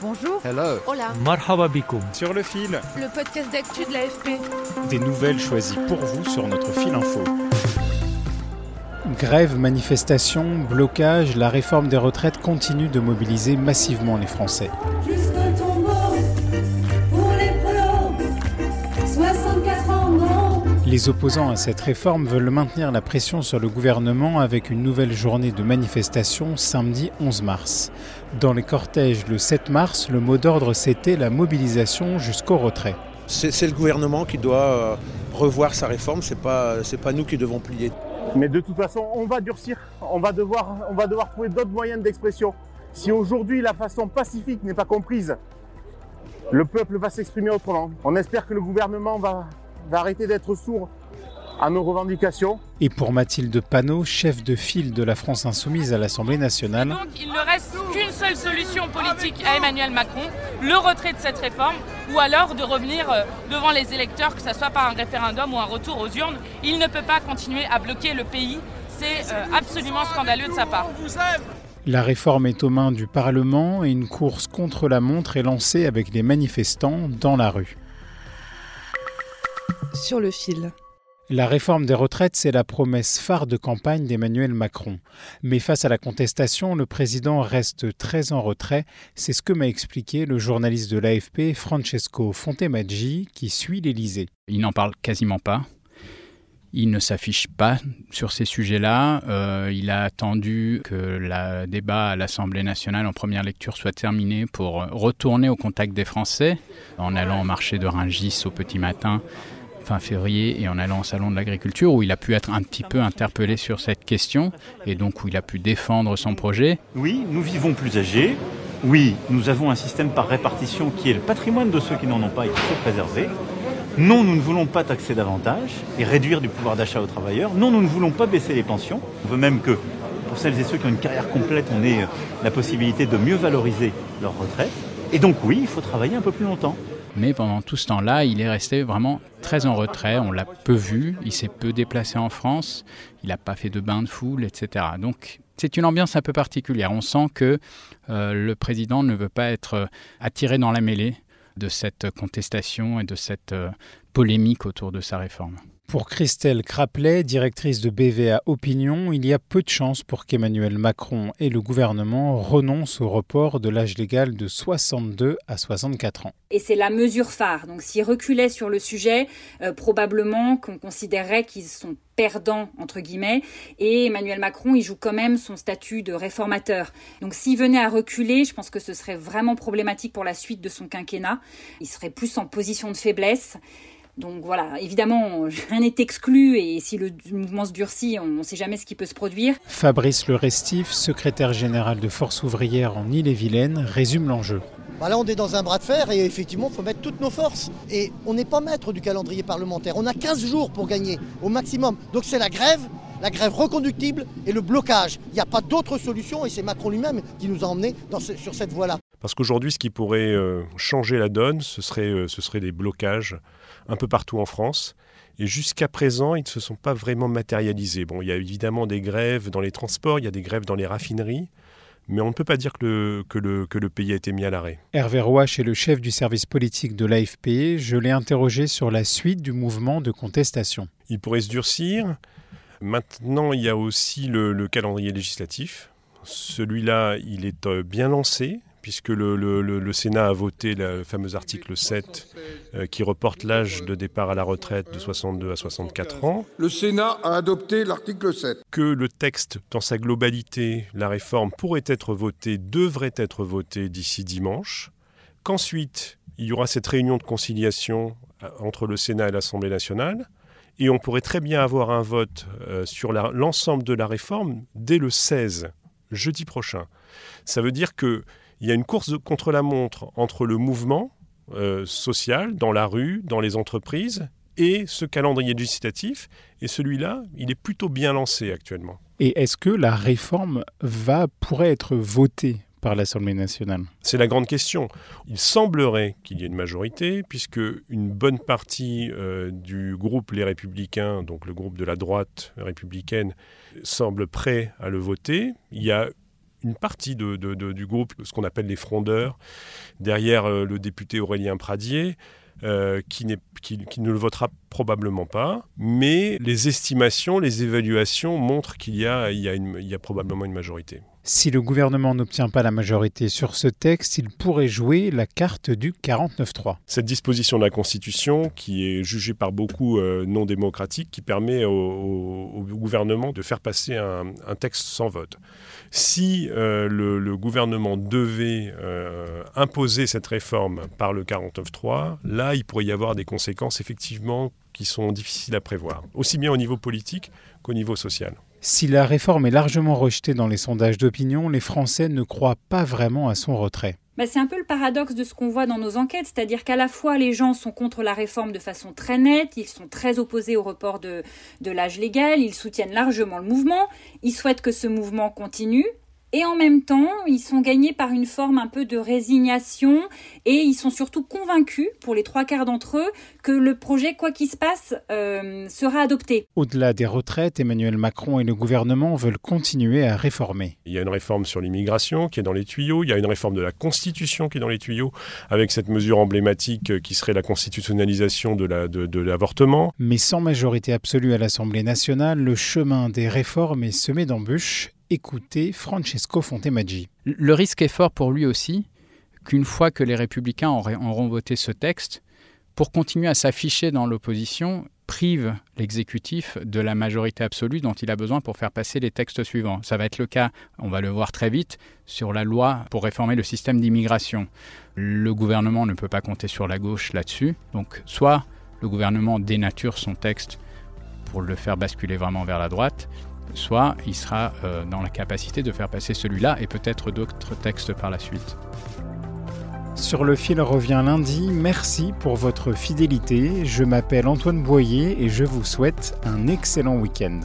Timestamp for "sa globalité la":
249.82-251.10